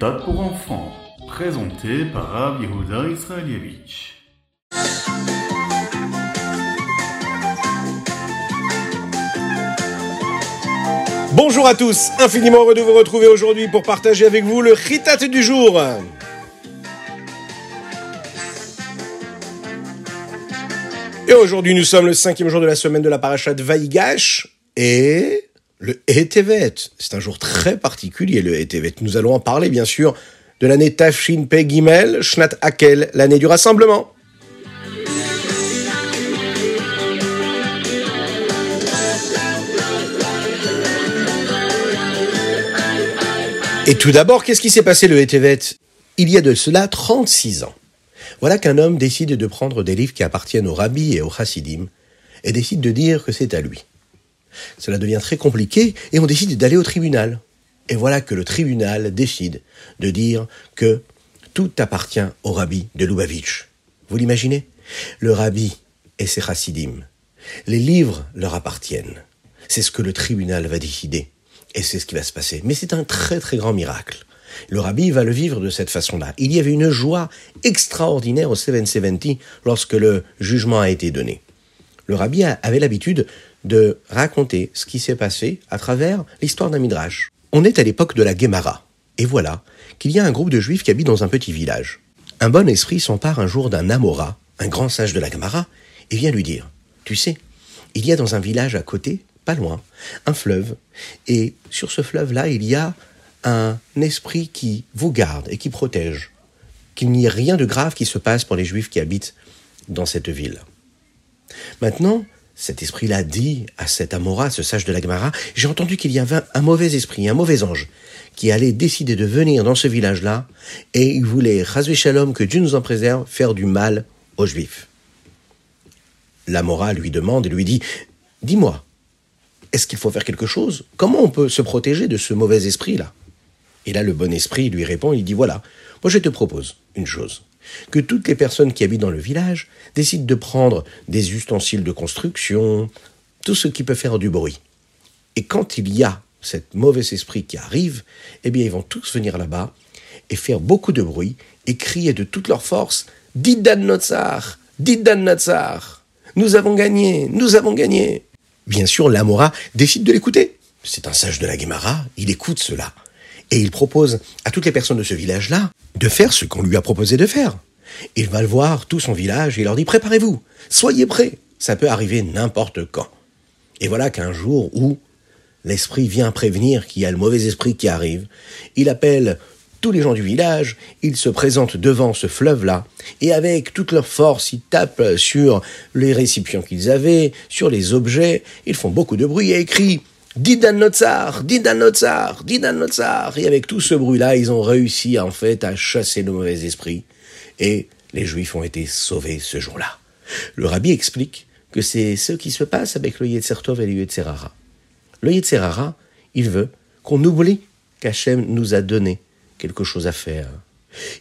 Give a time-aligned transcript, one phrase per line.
[0.00, 0.92] méthode pour enfants,
[1.28, 4.14] présenté par Rav Israelievich.
[11.32, 15.18] Bonjour à tous, infiniment heureux de vous retrouver aujourd'hui pour partager avec vous le Chitat
[15.28, 15.78] du jour.
[21.28, 25.49] Et aujourd'hui, nous sommes le cinquième jour de la semaine de la parachat Vaïgash et
[25.80, 26.74] le Etevet.
[26.98, 28.94] C'est un jour très particulier, le Etevet.
[29.00, 30.14] Nous allons en parler, bien sûr,
[30.60, 34.12] de l'année Tafshin Pe Gimel, Shnat Akel, l'année du rassemblement.
[43.86, 45.58] Et tout d'abord, qu'est-ce qui s'est passé le Etevet
[46.18, 47.74] Il y a de cela 36 ans.
[48.40, 51.86] Voilà qu'un homme décide de prendre des livres qui appartiennent au rabbi et au chassidim
[52.44, 53.84] et décide de dire que c'est à lui.
[54.78, 57.40] Cela devient très compliqué et on décide d'aller au tribunal.
[57.88, 59.62] Et voilà que le tribunal décide
[59.98, 61.02] de dire que
[61.54, 63.68] tout appartient au rabbi de Lubavitch.
[64.08, 64.66] Vous l'imaginez?
[65.18, 65.76] Le rabbi
[66.18, 67.04] et ses chassidim.
[67.66, 69.22] Les livres leur appartiennent.
[69.68, 71.28] C'est ce que le tribunal va décider.
[71.74, 72.60] Et c'est ce qui va se passer.
[72.64, 74.24] Mais c'est un très très grand miracle.
[74.68, 76.34] Le rabbi va le vivre de cette façon-là.
[76.38, 77.28] Il y avait une joie
[77.62, 81.40] extraordinaire au 770 lorsque le jugement a été donné.
[82.06, 83.26] Le rabbi avait l'habitude
[83.64, 87.30] de raconter ce qui s'est passé à travers l'histoire d'un midrash.
[87.52, 88.86] On est à l'époque de la Gemara.
[89.18, 89.62] Et voilà
[89.98, 92.00] qu'il y a un groupe de juifs qui habitent dans un petit village.
[92.40, 95.66] Un bon esprit s'empare un jour d'un Amora, un grand sage de la Gemara,
[96.10, 96.70] et vient lui dire,
[97.04, 97.36] tu sais,
[97.94, 99.82] il y a dans un village à côté, pas loin,
[100.26, 100.76] un fleuve,
[101.28, 102.94] et sur ce fleuve-là, il y a
[103.44, 106.30] un esprit qui vous garde et qui protège,
[106.94, 109.34] qu'il n'y ait rien de grave qui se passe pour les juifs qui habitent
[109.88, 110.60] dans cette ville.
[111.80, 112.24] Maintenant,
[112.60, 116.18] cet esprit-là dit à cet Amora, ce sage de la Gemara, j'ai entendu qu'il y
[116.18, 117.88] avait un mauvais esprit, un mauvais ange,
[118.36, 120.46] qui allait décider de venir dans ce village-là,
[120.92, 124.04] et il voulait, Razvé Shalom, que Dieu nous en préserve, faire du mal
[124.36, 124.88] aux Juifs.
[126.48, 127.80] L'Amora lui demande et lui dit,
[128.42, 128.84] dis-moi,
[129.72, 130.84] est-ce qu'il faut faire quelque chose?
[130.98, 133.14] Comment on peut se protéger de ce mauvais esprit-là?
[133.86, 135.62] Et là, le bon esprit lui répond, il dit, voilà,
[136.04, 137.40] moi je te propose une chose
[137.90, 141.92] que toutes les personnes qui habitent dans le village décident de prendre des ustensiles de
[141.92, 142.90] construction,
[143.44, 144.60] tout ce qui peut faire du bruit.
[145.36, 148.02] Et quand il y a cet mauvais esprit qui arrive,
[148.44, 149.74] eh bien ils vont tous venir là-bas
[150.30, 151.36] et faire beaucoup de bruit
[151.66, 156.04] et crier de toute leur force Didan Notsar Didan Notsar
[156.36, 158.24] Nous avons gagné Nous avons gagné
[158.66, 160.58] Bien sûr, l'Amora décide de l'écouter.
[160.82, 162.94] C'est un sage de la Guémara, il écoute cela.
[163.50, 166.76] Et il propose à toutes les personnes de ce village-là de faire ce qu'on lui
[166.76, 167.58] a proposé de faire.
[168.16, 171.76] Il va le voir tout son village et il leur dit préparez-vous, soyez prêts, ça
[171.76, 173.08] peut arriver n'importe quand.
[173.80, 174.98] Et voilà qu'un jour où
[175.64, 178.26] l'esprit vient prévenir qu'il y a le mauvais esprit qui arrive,
[178.76, 179.38] il appelle
[179.80, 182.84] tous les gens du village, il se présente devant ce fleuve-là,
[183.22, 185.62] et avec toute leur force, ils tapent sur
[185.94, 190.02] les récipients qu'ils avaient, sur les objets, ils font beaucoup de bruit et écrient
[190.40, 193.36] Didan Notsar, Didan Notsar, Didan Notsar.
[193.36, 197.04] Et avec tout ce bruit-là, ils ont réussi en fait à chasser le mauvais esprit.
[197.58, 199.98] Et les Juifs ont été sauvés ce jour-là.
[200.54, 204.54] Le rabbi explique que c'est ce qui se passe avec le Yetzertov et le Yetzerara.
[205.20, 205.94] Le Yetzerara,
[206.34, 206.70] il veut
[207.02, 207.60] qu'on oublie
[208.00, 209.18] qu'Hachem nous a donné
[209.58, 210.48] quelque chose à faire.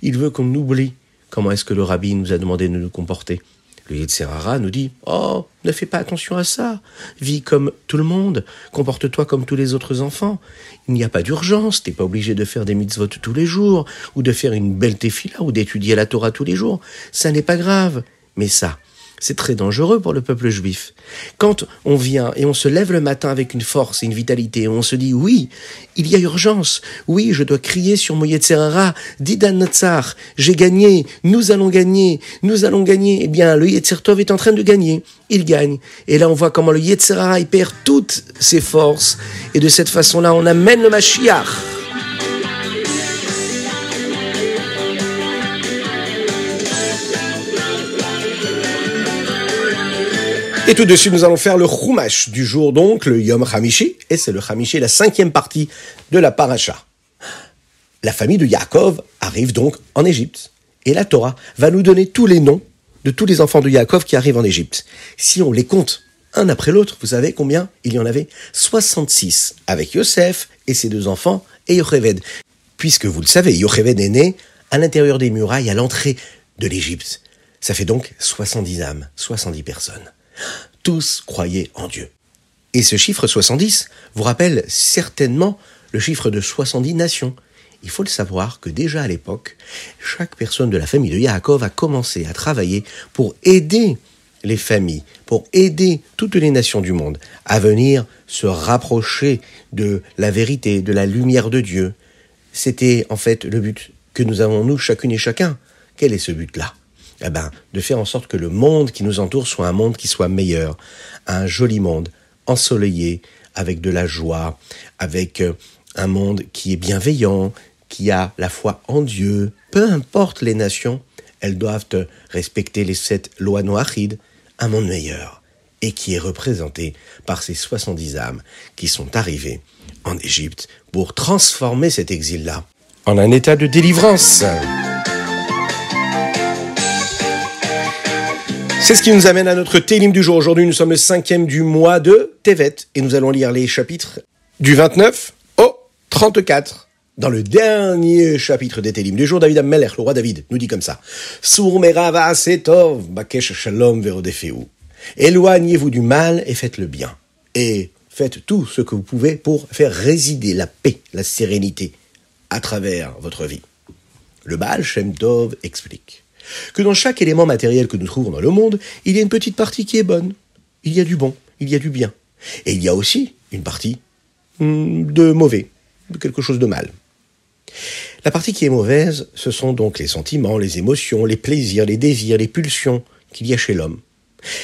[0.01, 0.93] Il veut qu'on oublie
[1.29, 3.41] comment est-ce que le rabbi nous a demandé de nous comporter.
[3.89, 6.79] Le Yetzerara nous dit Oh, ne fais pas attention à ça.
[7.19, 8.45] Vis comme tout le monde.
[8.71, 10.39] Comporte-toi comme tous les autres enfants.
[10.87, 11.81] Il n'y a pas d'urgence.
[11.81, 13.85] T'es pas obligé de faire des mitzvot tous les jours,
[14.15, 16.79] ou de faire une belle tefila, ou d'étudier la Torah tous les jours.
[17.11, 18.03] Ça n'est pas grave.
[18.35, 18.77] Mais ça,
[19.19, 20.93] c'est très dangereux pour le peuple juif.
[21.37, 24.67] Quand on vient et on se lève le matin avec une force et une vitalité,
[24.67, 25.49] on se dit oui,
[25.95, 31.05] il y a urgence, oui, je dois crier sur mon Yetzerara, Didan Natsar, j'ai gagné,
[31.23, 33.19] nous allons gagner, nous allons gagner.
[33.23, 35.79] Eh bien, le Yetzertov est en train de gagner, il gagne.
[36.07, 39.17] Et là, on voit comment le Yetzerara, il perd toutes ses forces,
[39.53, 41.78] et de cette façon-là, on amène le Mashiach.
[50.69, 53.95] Et tout de suite, nous allons faire le Chumash du jour, donc le Yom Hamishi,
[54.11, 55.67] et c'est le Hamishi, la cinquième partie
[56.11, 56.85] de la Paracha.
[58.03, 60.51] La famille de Yaakov arrive donc en Égypte,
[60.85, 62.61] et la Torah va nous donner tous les noms
[63.03, 64.85] de tous les enfants de Yaakov qui arrivent en Égypte.
[65.17, 66.03] Si on les compte
[66.35, 68.27] un après l'autre, vous savez combien Il y en avait?
[68.53, 72.19] 66, avec Yosef et ses deux enfants, et Yocheved.
[72.77, 74.35] Puisque vous le savez, Yocheved est né
[74.69, 76.15] à l'intérieur des murailles, à l'entrée
[76.59, 77.21] de l'Égypte.
[77.59, 80.11] Ça fait donc 70 âmes, 70 personnes.
[80.83, 82.09] Tous croyaient en Dieu.
[82.73, 85.57] Et ce chiffre 70 vous rappelle certainement
[85.91, 87.35] le chiffre de 70 nations.
[87.81, 89.57] il faut le savoir que déjà à l'époque,
[89.99, 92.83] chaque personne de la famille de Yaakov a commencé à travailler
[93.13, 93.97] pour aider
[94.43, 99.41] les familles, pour aider toutes les nations du monde à venir se rapprocher
[99.73, 101.93] de la vérité, de la lumière de Dieu.
[102.53, 105.57] C'était en fait le but que nous avons nous, chacune et chacun.
[105.97, 106.73] Quel est ce but-là?
[107.21, 109.97] Eh ben, de faire en sorte que le monde qui nous entoure soit un monde
[109.97, 110.77] qui soit meilleur,
[111.27, 112.09] un joli monde,
[112.45, 113.21] ensoleillé,
[113.55, 114.57] avec de la joie,
[114.99, 115.53] avec euh,
[115.95, 117.51] un monde qui est bienveillant,
[117.89, 119.51] qui a la foi en Dieu.
[119.71, 121.01] Peu importe les nations,
[121.41, 121.85] elles doivent
[122.29, 124.17] respecter les sept lois noachides,
[124.59, 125.41] un monde meilleur,
[125.81, 126.93] et qui est représenté
[127.25, 128.41] par ces 70 âmes
[128.75, 129.61] qui sont arrivées
[130.05, 132.65] en Égypte pour transformer cet exil-là
[133.09, 134.43] en un état de délivrance.
[138.89, 140.35] C'est ce qui nous amène à notre télim du jour.
[140.35, 144.19] Aujourd'hui, nous sommes le cinquième du mois de Tevet et nous allons lire les chapitres
[144.59, 145.75] du 29 au
[146.09, 146.89] 34.
[147.19, 150.65] Dans le dernier chapitre des Télim du jour, David Amelech, le roi David, nous dit
[150.65, 150.99] comme ça.
[153.11, 154.03] bakesh shalom
[155.17, 157.15] Éloignez-vous du mal et faites le bien.
[157.53, 161.93] Et faites tout ce que vous pouvez pour faire résider la paix, la sérénité
[162.49, 163.61] à travers votre vie.
[164.45, 166.23] Le Baal Shem Tov explique
[166.73, 169.29] que dans chaque élément matériel que nous trouvons dans le monde, il y a une
[169.29, 170.33] petite partie qui est bonne.
[170.83, 172.13] Il y a du bon, il y a du bien.
[172.65, 173.97] Et il y a aussi une partie
[174.59, 175.67] hmm, de mauvais,
[176.09, 176.91] de quelque chose de mal.
[178.25, 181.97] La partie qui est mauvaise, ce sont donc les sentiments, les émotions, les plaisirs, les
[181.97, 183.99] désirs, les pulsions qu'il y a chez l'homme.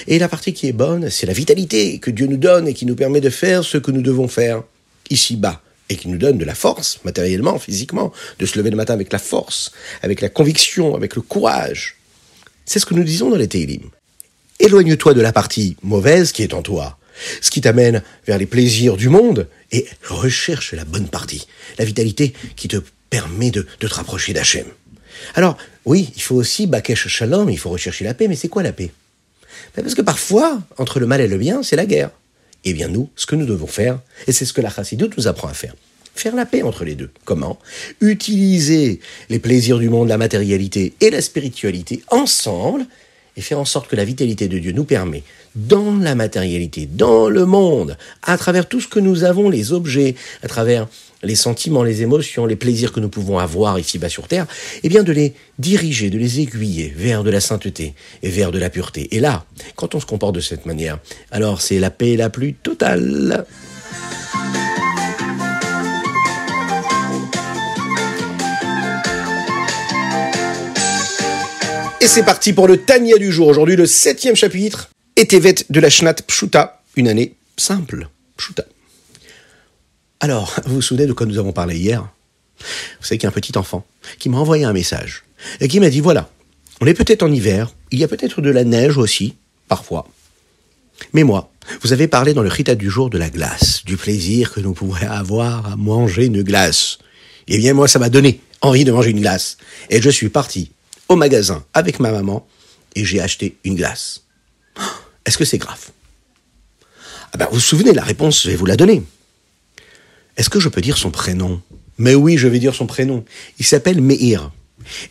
[0.07, 2.85] Et la partie qui est bonne, c'est la vitalité que Dieu nous donne et qui
[2.85, 4.63] nous permet de faire ce que nous devons faire
[5.09, 8.93] ici-bas et qui nous donne de la force, matériellement, physiquement, de se lever le matin
[8.93, 9.71] avec la force,
[10.01, 11.97] avec la conviction, avec le courage.
[12.65, 13.89] C'est ce que nous disons dans les Télim.
[14.59, 16.97] Éloigne-toi de la partie mauvaise qui est en toi,
[17.41, 21.47] ce qui t'amène vers les plaisirs du monde, et recherche la bonne partie,
[21.77, 22.77] la vitalité qui te
[23.09, 24.65] permet de, te rapprocher d'Hachem.
[25.35, 28.63] Alors, oui, il faut aussi Bakesh Shalom, il faut rechercher la paix, mais c'est quoi
[28.63, 28.91] la paix?
[29.75, 32.11] Ben, Parce que parfois, entre le mal et le bien, c'est la guerre.
[32.65, 35.27] Eh bien nous, ce que nous devons faire, et c'est ce que la chassidoute nous
[35.27, 35.75] apprend à faire,
[36.15, 37.11] faire la paix entre les deux.
[37.23, 37.59] Comment?
[38.01, 42.85] Utiliser les plaisirs du monde, la matérialité et la spiritualité ensemble,
[43.37, 45.23] et faire en sorte que la vitalité de Dieu nous permet,
[45.55, 50.15] dans la matérialité, dans le monde, à travers tout ce que nous avons, les objets,
[50.43, 50.87] à travers
[51.23, 54.45] les sentiments, les émotions, les plaisirs que nous pouvons avoir ici-bas sur Terre,
[54.83, 58.59] eh bien de les diriger, de les aiguiller vers de la sainteté et vers de
[58.59, 59.15] la pureté.
[59.15, 59.45] Et là,
[59.75, 60.99] quand on se comporte de cette manière,
[61.31, 63.45] alors c'est la paix la plus totale.
[72.05, 73.47] Et c'est parti pour le Tania du jour.
[73.47, 78.09] Aujourd'hui, le septième chapitre, Etevet de la Shnat Pshuta, une année simple.
[78.37, 78.63] Pshuta.
[80.19, 82.07] Alors, vous vous souvenez de quoi nous avons parlé hier?
[82.59, 82.65] Vous
[83.01, 83.87] savez qu'il y a un petit enfant
[84.19, 85.23] qui m'a envoyé un message
[85.59, 86.29] et qui m'a dit voilà,
[86.79, 89.33] on est peut-être en hiver, il y a peut-être de la neige aussi,
[89.67, 90.07] parfois.
[91.13, 91.51] Mais moi,
[91.81, 94.73] vous avez parlé dans le Rita du jour de la glace, du plaisir que nous
[94.73, 96.99] pourrions avoir à manger une glace.
[97.47, 99.57] Eh bien, moi, ça m'a donné envie de manger une glace.
[99.89, 100.69] Et je suis parti
[101.09, 102.47] au magasin avec ma maman
[102.95, 104.23] et j'ai acheté une glace.
[105.25, 105.89] Est-ce que c'est grave?
[107.33, 109.03] Ah ben, Vous vous souvenez, la réponse, je vais vous la donner.
[110.37, 111.61] Est-ce que je peux dire son prénom?
[111.97, 113.23] Mais oui, je vais dire son prénom.
[113.59, 114.51] Il s'appelle Meir.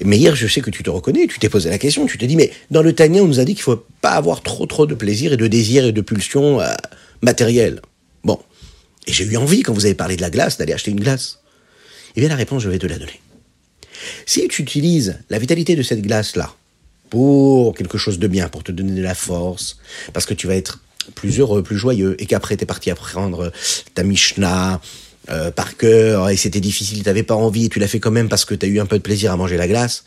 [0.04, 2.36] Meir, je sais que tu te reconnais, tu t'es posé la question, tu te dis,
[2.36, 4.94] mais dans le Tania, on nous a dit qu'il faut pas avoir trop trop de
[4.94, 6.72] plaisir et de désir et de pulsions euh,
[7.22, 7.80] matérielles.
[8.22, 8.38] Bon.
[9.06, 11.40] Et j'ai eu envie, quand vous avez parlé de la glace, d'aller acheter une glace.
[12.16, 13.20] Eh bien, la réponse, je vais te la donner.
[14.26, 16.54] Si tu utilises la vitalité de cette glace-là
[17.10, 19.78] pour quelque chose de bien, pour te donner de la force,
[20.12, 20.80] parce que tu vas être
[21.14, 23.52] plus heureux, plus joyeux, et qu'après tu es parti apprendre
[23.94, 24.80] ta Mishnah
[25.30, 28.10] euh, par cœur, et c'était difficile, tu n'avais pas envie, et tu l'as fait quand
[28.10, 30.04] même parce que tu as eu un peu de plaisir à manger la glace,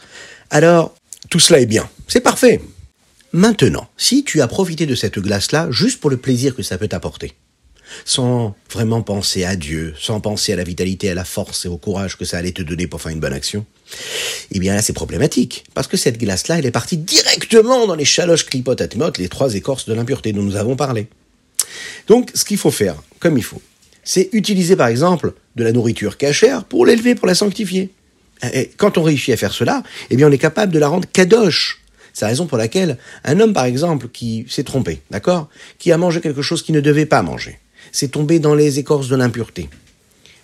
[0.50, 0.96] alors
[1.30, 1.90] tout cela est bien.
[2.08, 2.62] C'est parfait.
[3.34, 6.88] Maintenant, si tu as profité de cette glace-là juste pour le plaisir que ça peut
[6.88, 7.34] t'apporter,
[8.06, 11.78] sans vraiment penser à Dieu, sans penser à la vitalité, à la force et au
[11.78, 13.66] courage que ça allait te donner pour faire une bonne action,
[14.52, 18.06] eh bien là c'est problématique, parce que cette glace-là, elle est partie directement dans les
[18.06, 18.82] chaloches clipotes
[19.18, 21.08] les trois écorces de l'impureté dont nous avons parlé.
[22.08, 23.62] Donc ce qu'il faut faire, comme il faut,
[24.04, 27.92] c'est utiliser par exemple de la nourriture cachère pour l'élever, pour la sanctifier.
[28.54, 31.08] Et quand on réussit à faire cela, eh bien on est capable de la rendre
[31.12, 31.82] kadosh.
[32.14, 35.98] C'est la raison pour laquelle un homme, par exemple, qui s'est trompé, d'accord Qui a
[35.98, 37.60] mangé quelque chose qu'il ne devait pas manger,
[37.92, 39.70] c'est tomber dans les écorces de l'impureté.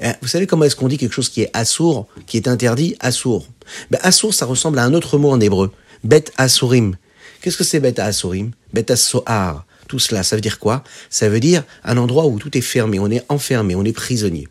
[0.02, 2.96] Hein, vous savez comment est-ce qu'on dit quelque chose qui est assour, qui est interdit?
[3.00, 3.48] Assour.
[3.92, 5.72] Ben, assour, ça ressemble à un autre mot en hébreu.
[6.04, 6.96] Bet asourim.
[7.42, 8.52] Qu'est-ce que c'est bet asourim?
[8.74, 9.66] Bet asoar.
[9.88, 10.84] Tout cela, ça veut dire quoi?
[11.10, 14.48] Ça veut dire un endroit où tout est fermé, on est enfermé, on est prisonnier.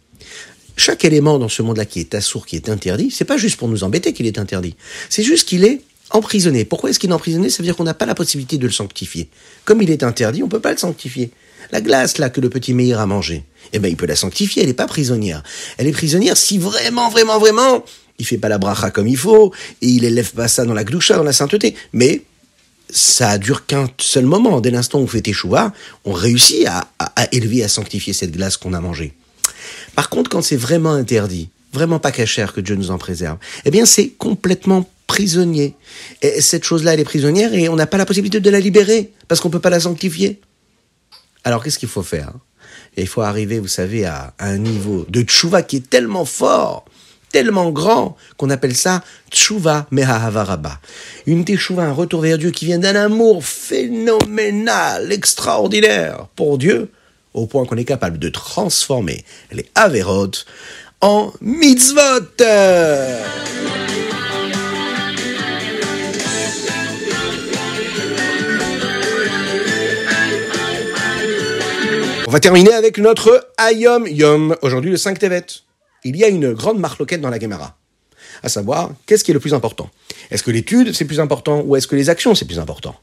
[0.76, 3.68] chaque élément dans ce monde-là qui est assourd, qui est interdit, c'est pas juste pour
[3.68, 4.74] nous embêter qu'il est interdit.
[5.10, 5.80] C'est juste qu'il est
[6.10, 6.64] emprisonné.
[6.64, 7.50] Pourquoi est-ce qu'il est emprisonné?
[7.50, 9.28] Ça veut dire qu'on n'a pas la possibilité de le sanctifier.
[9.64, 11.30] Comme il est interdit, on peut pas le sanctifier.
[11.70, 14.62] La glace là que le petit Meir a mangé, eh ben il peut la sanctifier.
[14.62, 15.42] Elle n'est pas prisonnière.
[15.78, 17.84] Elle est prisonnière si vraiment, vraiment, vraiment,
[18.18, 20.84] il fait pas la bracha comme il faut et il élève pas ça dans la
[20.84, 21.74] gdoucha, dans la sainteté.
[21.92, 22.22] Mais
[22.90, 24.60] ça dure qu'un seul moment.
[24.60, 25.72] Dès l'instant où on fait échouva,
[26.04, 29.14] on réussit à, à, élever, à sanctifier cette glace qu'on a mangée.
[29.94, 33.70] Par contre, quand c'est vraiment interdit, vraiment pas cachère que Dieu nous en préserve, eh
[33.70, 35.74] bien c'est complètement prisonnier.
[36.22, 39.10] Et cette chose-là, elle est prisonnière et on n'a pas la possibilité de la libérer
[39.28, 40.40] parce qu'on ne peut pas la sanctifier.
[41.44, 42.32] Alors qu'est-ce qu'il faut faire
[42.96, 46.84] Il faut arriver, vous savez, à, un niveau de tchouva qui est tellement fort,
[47.30, 50.78] tellement grand, qu'on appelle ça tchouva mehahavaraba.
[51.26, 56.90] Une tchouva, un retour vers Dieu qui vient d'un amour phénoménal, extraordinaire pour Dieu,
[57.34, 60.46] au point qu'on est capable de transformer les avérotes
[61.00, 62.00] en mitzvot.
[72.32, 75.44] On va terminer avec notre Ayom Yom, aujourd'hui le 5 Tevet.
[76.02, 77.76] Il y a une grande marloquette dans la Gemara.
[78.42, 79.90] À savoir, qu'est-ce qui est le plus important?
[80.30, 82.96] Est-ce que l'étude c'est plus important ou est-ce que les actions c'est plus important?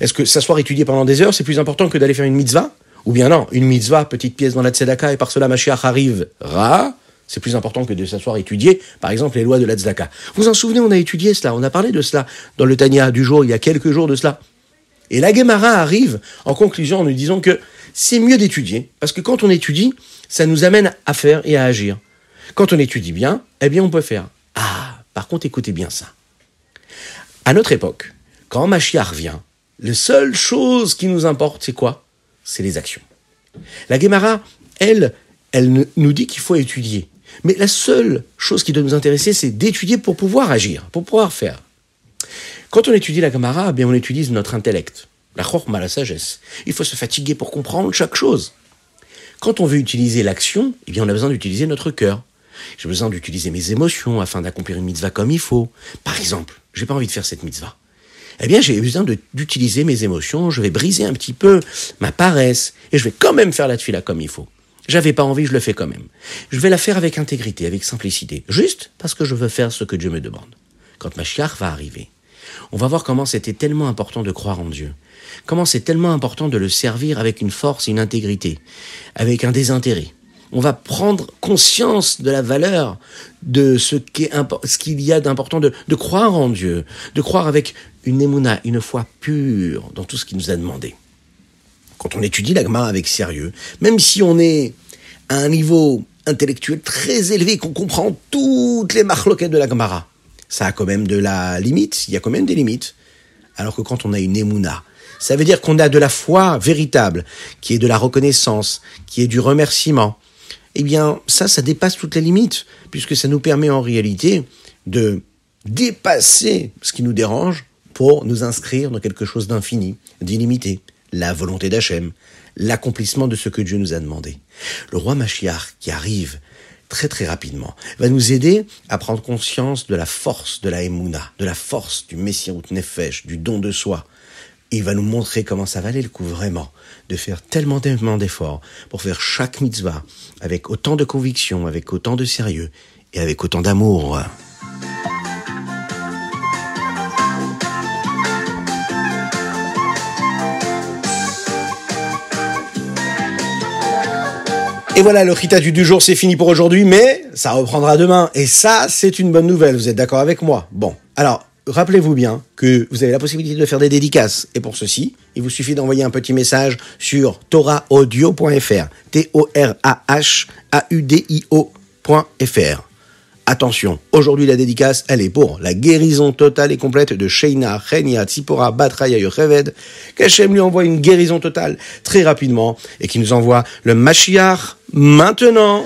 [0.00, 2.72] Est-ce que s'asseoir étudier pendant des heures c'est plus important que d'aller faire une mitzvah?
[3.06, 6.28] Ou bien non, une mitzvah, petite pièce dans la tzedaka et par cela Mashiach arrive,
[6.42, 6.92] ra,
[7.26, 10.10] c'est plus important que de s'asseoir étudier, par exemple, les lois de la tzedaka.
[10.34, 12.26] Vous en souvenez, on a étudié cela, on a parlé de cela
[12.58, 14.40] dans le Tanya du jour, il y a quelques jours de cela.
[15.10, 17.60] Et la Gemara arrive en conclusion en nous disant que
[17.94, 19.94] c'est mieux d'étudier, parce que quand on étudie,
[20.28, 21.96] ça nous amène à faire et à agir.
[22.54, 24.28] Quand on étudie bien, eh bien on peut faire.
[24.56, 26.12] Ah, par contre, écoutez bien ça.
[27.44, 28.12] À notre époque,
[28.48, 29.42] quand Machiar vient,
[29.78, 32.04] la seule chose qui nous importe, c'est quoi?
[32.42, 33.00] C'est les actions.
[33.88, 34.42] La Gemara,
[34.80, 35.14] elle,
[35.52, 37.08] elle nous dit qu'il faut étudier.
[37.44, 41.32] Mais la seule chose qui doit nous intéresser, c'est d'étudier pour pouvoir agir, pour pouvoir
[41.32, 41.62] faire.
[42.70, 45.06] Quand on étudie la Gemara, eh bien on utilise notre intellect
[45.36, 46.40] la chorma, la sagesse.
[46.66, 48.52] Il faut se fatiguer pour comprendre chaque chose.
[49.40, 52.22] Quand on veut utiliser l'action, eh bien, on a besoin d'utiliser notre cœur.
[52.78, 55.70] J'ai besoin d'utiliser mes émotions afin d'accomplir une mitzvah comme il faut.
[56.04, 57.76] Par exemple, j'ai pas envie de faire cette mitzvah.
[58.40, 60.50] Eh bien, j'ai besoin d'utiliser mes émotions.
[60.50, 61.60] Je vais briser un petit peu
[62.00, 64.48] ma paresse et je vais quand même faire la tefila comme il faut.
[64.88, 66.08] J'avais pas envie, je le fais quand même.
[66.50, 69.84] Je vais la faire avec intégrité, avec simplicité, juste parce que je veux faire ce
[69.84, 70.54] que Dieu me demande.
[70.98, 72.08] Quand ma chiar va arriver,
[72.72, 74.92] on va voir comment c'était tellement important de croire en Dieu,
[75.46, 78.58] comment c'est tellement important de le servir avec une force une intégrité,
[79.14, 80.08] avec un désintérêt.
[80.52, 82.98] On va prendre conscience de la valeur
[83.42, 86.84] de ce qu'il y a d'important de, croire en Dieu,
[87.14, 90.94] de croire avec une émouna, une foi pure dans tout ce qu'il nous a demandé.
[91.98, 94.74] Quand on étudie l'agma avec sérieux, même si on est
[95.28, 100.06] à un niveau intellectuel très élevé, qu'on comprend toutes les marloquettes de la Gemara,
[100.54, 102.94] ça a quand même de la limite, il y a quand même des limites.
[103.56, 104.84] Alors que quand on a une émouna,
[105.18, 107.24] ça veut dire qu'on a de la foi véritable,
[107.60, 110.16] qui est de la reconnaissance, qui est du remerciement.
[110.76, 114.44] Eh bien, ça, ça dépasse toutes les limites, puisque ça nous permet en réalité
[114.86, 115.22] de
[115.64, 120.80] dépasser ce qui nous dérange pour nous inscrire dans quelque chose d'infini, d'illimité,
[121.12, 122.12] la volonté d'Hachem,
[122.56, 124.38] l'accomplissement de ce que Dieu nous a demandé.
[124.92, 126.38] Le roi Machiar qui arrive
[126.94, 131.32] très très rapidement va nous aider à prendre conscience de la force de la Emouna,
[131.40, 134.06] de la force du Messirut Nefesh, du don de soi,
[134.70, 136.70] il va nous montrer comment ça valait le coup vraiment
[137.08, 138.60] de faire tellement, tellement d'efforts
[138.90, 140.04] pour faire chaque mitzvah
[140.40, 142.70] avec autant de conviction, avec autant de sérieux
[143.12, 144.20] et avec autant d'amour.
[155.04, 158.30] Voilà, le ritatu du jour, c'est fini pour aujourd'hui, mais ça reprendra demain.
[158.34, 159.76] Et ça, c'est une bonne nouvelle.
[159.76, 160.66] Vous êtes d'accord avec moi?
[160.72, 164.48] Bon, alors, rappelez-vous bien que vous avez la possibilité de faire des dédicaces.
[164.54, 168.86] Et pour ceci, il vous suffit d'envoyer un petit message sur torahaudio.fr.
[169.10, 169.74] T-O-R-A-H-A-U-D-I-O.fr.
[173.46, 178.24] Attention, aujourd'hui la dédicace, elle est pour la guérison totale et complète de Sheina Chenia
[178.24, 179.74] Tzipora Batraya Yocheved.
[180.16, 185.84] Qu'Hachem lui envoie une guérison totale très rapidement et qui nous envoie le Mashiach maintenant.